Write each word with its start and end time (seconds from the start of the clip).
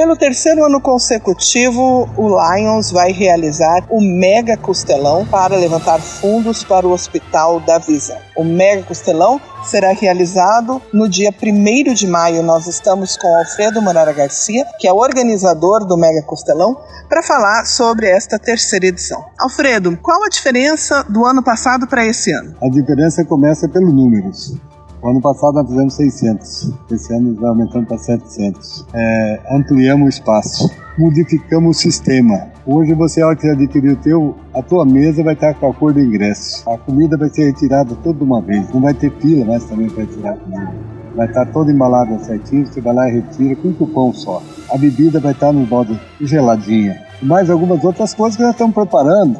Pelo 0.00 0.16
terceiro 0.16 0.64
ano 0.64 0.80
consecutivo, 0.80 2.08
o 2.16 2.28
Lions 2.30 2.90
vai 2.90 3.12
realizar 3.12 3.84
o 3.90 4.00
Mega 4.00 4.56
Costelão 4.56 5.26
para 5.26 5.58
levantar 5.58 6.00
fundos 6.00 6.64
para 6.64 6.88
o 6.88 6.90
Hospital 6.90 7.60
da 7.60 7.76
Visão. 7.76 8.16
O 8.34 8.42
Mega 8.42 8.82
Costelão 8.82 9.38
será 9.62 9.92
realizado 9.92 10.80
no 10.90 11.06
dia 11.06 11.30
1 11.30 11.92
de 11.92 12.06
maio. 12.06 12.42
Nós 12.42 12.66
estamos 12.66 13.18
com 13.18 13.28
Alfredo 13.36 13.82
Morara 13.82 14.14
Garcia, 14.14 14.64
que 14.78 14.88
é 14.88 14.92
o 14.92 14.96
organizador 14.96 15.84
do 15.84 15.98
Mega 15.98 16.22
Costelão, 16.22 16.80
para 17.06 17.22
falar 17.22 17.66
sobre 17.66 18.08
esta 18.08 18.38
terceira 18.38 18.86
edição. 18.86 19.22
Alfredo, 19.38 19.98
qual 19.98 20.24
a 20.24 20.30
diferença 20.30 21.04
do 21.10 21.26
ano 21.26 21.44
passado 21.44 21.86
para 21.86 22.06
esse 22.06 22.32
ano? 22.32 22.54
A 22.62 22.70
diferença 22.70 23.22
começa 23.22 23.68
pelos 23.68 23.92
números. 23.92 24.54
O 25.02 25.08
ano 25.08 25.20
passado 25.20 25.54
nós 25.54 25.66
fizemos 25.66 25.94
600, 25.94 26.72
esse 26.90 27.14
ano 27.14 27.32
nós 27.32 27.44
aumentamos 27.44 27.88
para 27.88 27.96
700. 27.96 28.86
É, 28.92 29.40
ampliamos 29.50 30.04
o 30.04 30.08
espaço, 30.10 30.70
modificamos 30.98 31.78
o 31.78 31.80
sistema. 31.80 32.48
Hoje 32.66 32.92
você, 32.92 33.22
ao 33.22 33.30
adquirir 33.30 33.92
o 33.92 33.96
teu, 33.96 34.36
a 34.52 34.60
tua 34.60 34.84
mesa 34.84 35.24
vai 35.24 35.32
estar 35.32 35.54
com 35.54 35.70
a 35.70 35.74
cor 35.74 35.94
do 35.94 36.00
ingresso. 36.00 36.68
A 36.68 36.76
comida 36.76 37.16
vai 37.16 37.30
ser 37.30 37.46
retirada 37.46 37.96
toda 38.02 38.22
uma 38.22 38.42
vez. 38.42 38.70
Não 38.74 38.80
vai 38.82 38.92
ter 38.92 39.10
fila 39.12 39.46
mais 39.46 39.64
também 39.64 39.88
para 39.88 40.04
retirar 40.04 40.32
a 40.32 40.36
comida. 40.36 40.74
Vai 41.16 41.26
estar 41.26 41.46
toda 41.46 41.72
embalada 41.72 42.18
certinho, 42.18 42.66
você 42.66 42.82
vai 42.82 42.94
lá 42.94 43.08
e 43.08 43.14
retira 43.14 43.56
com 43.56 43.68
um 43.68 43.72
cupom 43.72 44.12
só. 44.12 44.42
A 44.70 44.76
bebida 44.76 45.18
vai 45.18 45.32
estar 45.32 45.50
no 45.50 45.64
balde 45.64 45.98
geladinha. 46.20 47.00
Mais 47.22 47.48
algumas 47.48 47.82
outras 47.82 48.12
coisas 48.12 48.36
que 48.36 48.42
nós 48.42 48.52
estamos 48.52 48.74
preparando 48.74 49.38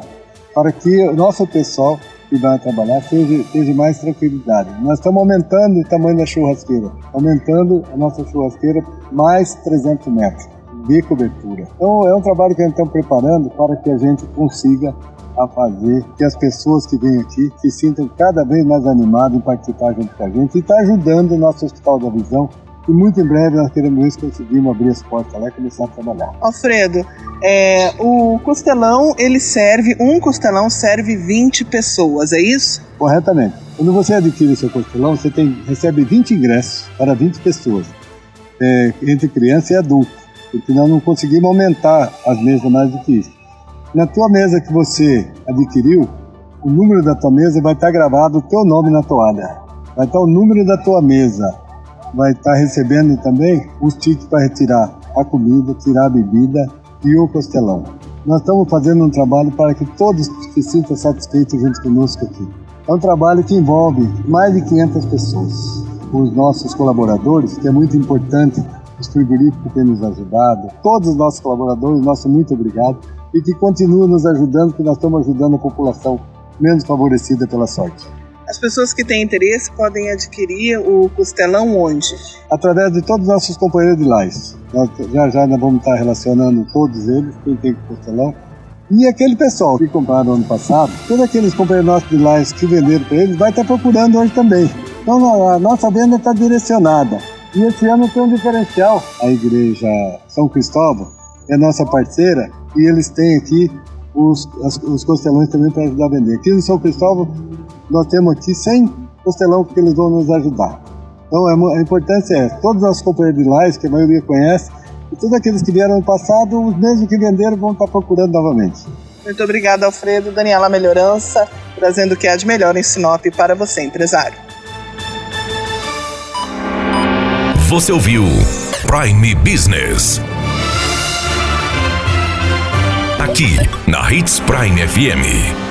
para 0.55 0.71
que 0.71 1.07
o 1.07 1.15
nosso 1.15 1.45
pessoal 1.45 1.99
que 2.31 2.37
vai 2.37 2.57
trabalhar 2.57 3.01
seja, 3.01 3.43
seja 3.51 3.73
mais 3.73 3.99
tranquilidade. 3.99 4.69
Nós 4.81 4.99
estamos 4.99 5.19
aumentando 5.19 5.81
o 5.81 5.83
tamanho 5.83 6.17
da 6.17 6.25
churrasqueira, 6.25 6.89
aumentando 7.11 7.83
a 7.93 7.97
nossa 7.97 8.25
churrasqueira 8.25 8.81
mais 9.11 9.53
300 9.55 10.07
metros 10.07 10.47
de 10.87 11.01
cobertura. 11.01 11.67
Então 11.75 12.07
é 12.07 12.15
um 12.15 12.21
trabalho 12.21 12.55
que 12.55 12.61
a 12.61 12.65
gente 12.65 12.79
está 12.79 12.89
preparando 12.89 13.49
para 13.49 13.75
que 13.75 13.91
a 13.91 13.97
gente 13.97 14.25
consiga 14.27 14.95
a 15.37 15.45
fazer 15.45 16.05
que 16.17 16.23
as 16.23 16.35
pessoas 16.37 16.85
que 16.85 16.97
vêm 16.97 17.19
aqui 17.19 17.51
se 17.57 17.69
sintam 17.69 18.09
cada 18.17 18.45
vez 18.45 18.65
mais 18.65 18.85
animadas 18.87 19.37
em 19.37 19.41
participar 19.41 19.93
junto 19.93 20.15
com 20.15 20.23
a 20.23 20.29
gente 20.29 20.55
e 20.55 20.59
está 20.61 20.75
ajudando 20.79 21.33
o 21.33 21.37
nosso 21.37 21.65
Hospital 21.65 21.99
da 21.99 22.09
Visão 22.09 22.49
e 22.87 22.91
muito 22.91 23.19
em 23.19 23.25
breve 23.25 23.55
nós 23.55 23.71
queremos 23.71 24.05
isso, 24.05 24.19
conseguimos 24.19 24.75
abrir 24.75 24.89
as 24.89 25.03
portas 25.03 25.39
lá 25.39 25.47
e 25.47 25.51
começar 25.51 25.85
a 25.85 25.87
trabalhar. 25.87 26.31
Alfredo, 26.41 27.05
é, 27.43 27.93
o 27.99 28.39
costelão, 28.39 29.13
ele 29.17 29.39
serve, 29.39 29.95
um 29.99 30.19
costelão 30.19 30.69
serve 30.69 31.15
20 31.15 31.65
pessoas, 31.65 32.33
é 32.33 32.41
isso? 32.41 32.81
Corretamente. 32.97 33.55
Quando 33.77 33.93
você 33.93 34.13
adquire 34.13 34.53
o 34.53 34.55
seu 34.55 34.69
costelão, 34.69 35.15
você 35.15 35.29
tem, 35.29 35.61
recebe 35.67 36.03
20 36.03 36.33
ingressos 36.33 36.87
para 36.97 37.13
20 37.13 37.39
pessoas, 37.39 37.87
é, 38.59 38.93
entre 39.03 39.27
criança 39.27 39.73
e 39.73 39.75
adulto, 39.75 40.11
porque 40.51 40.73
nós 40.73 40.89
não 40.89 40.99
conseguimos 40.99 41.45
aumentar 41.45 42.11
as 42.25 42.41
mesas 42.41 42.69
mais 42.69 42.91
do 42.91 42.99
que 42.99 43.19
isso. 43.19 43.31
Na 43.93 44.07
tua 44.07 44.29
mesa 44.29 44.61
que 44.61 44.71
você 44.71 45.27
adquiriu, 45.47 46.07
o 46.63 46.69
número 46.69 47.03
da 47.03 47.15
tua 47.15 47.31
mesa 47.31 47.61
vai 47.61 47.73
estar 47.73 47.91
gravado 47.91 48.37
o 48.37 48.41
teu 48.41 48.63
nome 48.63 48.89
na 48.89 49.01
toalha. 49.01 49.57
Vai 49.95 50.05
estar 50.05 50.19
o 50.19 50.27
número 50.27 50.65
da 50.65 50.77
tua 50.77 51.01
mesa, 51.01 51.53
vai 52.13 52.31
estar 52.31 52.55
recebendo 52.55 53.17
também 53.21 53.69
os 53.81 53.95
tickets 53.95 54.27
para 54.27 54.43
retirar 54.43 54.99
a 55.15 55.25
comida, 55.25 55.73
tirar 55.75 56.05
a 56.05 56.09
bebida 56.09 56.67
e 57.03 57.17
o 57.17 57.27
costelão. 57.27 57.83
Nós 58.25 58.41
estamos 58.41 58.69
fazendo 58.69 59.03
um 59.03 59.09
trabalho 59.09 59.51
para 59.51 59.73
que 59.73 59.85
todos 59.97 60.27
se 60.53 60.61
sintam 60.61 60.95
satisfeitos 60.95 61.59
junto 61.59 61.81
conosco 61.81 62.25
aqui. 62.25 62.47
É 62.87 62.93
um 62.93 62.99
trabalho 62.99 63.43
que 63.43 63.55
envolve 63.55 64.07
mais 64.27 64.53
de 64.53 64.61
500 64.61 65.05
pessoas. 65.05 65.85
Os 66.13 66.31
nossos 66.33 66.73
colaboradores, 66.73 67.57
que 67.57 67.67
é 67.67 67.71
muito 67.71 67.95
importante, 67.95 68.63
os 68.99 69.07
frigoríficos 69.07 69.63
que 69.63 69.69
têm 69.73 69.85
nos 69.85 70.03
ajudado, 70.03 70.67
todos 70.83 71.09
os 71.09 71.15
nossos 71.15 71.39
colaboradores, 71.39 72.01
nosso 72.01 72.29
muito 72.29 72.53
obrigado, 72.53 72.97
e 73.33 73.41
que 73.41 73.53
continuam 73.53 74.07
nos 74.07 74.25
ajudando, 74.25 74.73
que 74.73 74.83
nós 74.83 74.97
estamos 74.97 75.21
ajudando 75.21 75.55
a 75.55 75.59
população 75.59 76.19
menos 76.59 76.83
favorecida 76.83 77.47
pela 77.47 77.65
sorte. 77.65 78.20
As 78.51 78.59
pessoas 78.59 78.91
que 78.91 79.05
têm 79.05 79.23
interesse 79.23 79.71
podem 79.71 80.11
adquirir 80.11 80.77
o 80.77 81.09
costelão 81.15 81.73
onde? 81.79 82.13
Através 82.51 82.91
de 82.91 83.01
todos 83.01 83.25
os 83.25 83.33
nossos 83.33 83.55
companheiros 83.55 84.05
de. 84.05 84.57
Nós, 84.73 84.89
já 85.13 85.29
já 85.29 85.47
nós 85.47 85.57
vamos 85.57 85.79
estar 85.79 85.95
relacionando 85.95 86.67
todos 86.73 87.07
eles, 87.07 87.33
quem 87.45 87.55
tem 87.55 87.73
costelão. 87.87 88.35
E 88.91 89.07
aquele 89.07 89.37
pessoal 89.37 89.77
que 89.77 89.87
compraram 89.87 90.33
ano 90.33 90.43
passado, 90.43 90.91
todos 91.07 91.23
aqueles 91.23 91.53
companheiros 91.53 91.89
nossos 91.89 92.09
de 92.09 92.17
lives 92.17 92.51
que 92.51 92.65
venderam 92.65 93.05
para 93.05 93.17
eles, 93.19 93.37
vai 93.37 93.51
estar 93.51 93.63
procurando 93.63 94.19
hoje 94.19 94.33
também. 94.33 94.69
Então 95.01 95.47
a 95.47 95.57
nossa 95.57 95.89
venda 95.89 96.17
está 96.17 96.33
direcionada. 96.33 97.19
E 97.55 97.63
esse 97.63 97.87
ano 97.87 98.09
tem 98.09 98.21
um 98.21 98.27
diferencial. 98.27 99.01
A 99.21 99.29
igreja 99.29 99.87
São 100.27 100.49
Cristóvão 100.49 101.09
é 101.49 101.55
nossa 101.55 101.85
parceira 101.85 102.51
e 102.75 102.85
eles 102.85 103.07
têm 103.07 103.37
aqui 103.37 103.71
os, 104.13 104.45
os 104.83 105.05
costelões 105.05 105.47
também 105.47 105.71
para 105.71 105.83
ajudar 105.83 106.07
a 106.07 106.09
vender. 106.09 106.35
Aqui 106.35 106.51
no 106.51 106.61
São 106.61 106.77
Cristóvão 106.77 107.29
nós 107.91 108.07
temos 108.07 108.33
aqui 108.33 108.55
100 108.55 108.91
costelão 109.23 109.63
que 109.63 109.79
eles 109.79 109.93
vão 109.93 110.09
nos 110.09 110.29
ajudar. 110.31 110.81
Então 111.27 111.49
é 111.49 111.77
a 111.77 111.81
importância 111.81 112.35
é, 112.35 112.49
todos 112.61 112.81
os 112.83 113.01
companheiros 113.01 113.43
de 113.43 113.49
lives, 113.49 113.77
que 113.77 113.87
a 113.87 113.89
maioria 113.89 114.21
conhece, 114.21 114.71
e 115.11 115.15
todos 115.15 115.33
aqueles 115.33 115.61
que 115.61 115.71
vieram 115.71 115.97
no 115.97 116.03
passado, 116.03 116.61
os 116.61 116.77
mesmos 116.77 117.07
que 117.07 117.17
venderam 117.17 117.57
vão 117.57 117.73
estar 117.73 117.87
procurando 117.87 118.31
novamente. 118.31 118.85
Muito 119.23 119.43
obrigada, 119.43 119.85
Alfredo. 119.85 120.31
Daniela 120.31 120.67
Melhorança, 120.67 121.47
trazendo 121.75 122.13
o 122.13 122.17
que 122.17 122.27
há 122.27 122.35
de 122.35 122.47
melhor 122.47 122.75
em 122.75 122.83
Sinop 122.83 123.23
para 123.35 123.53
você, 123.53 123.83
empresário. 123.83 124.37
Você 127.67 127.91
ouviu 127.91 128.23
Prime 128.87 129.35
Business. 129.35 130.19
Aqui, 133.19 133.55
na 133.87 134.11
Hits 134.11 134.39
Prime 134.41 134.85
FM. 134.87 135.70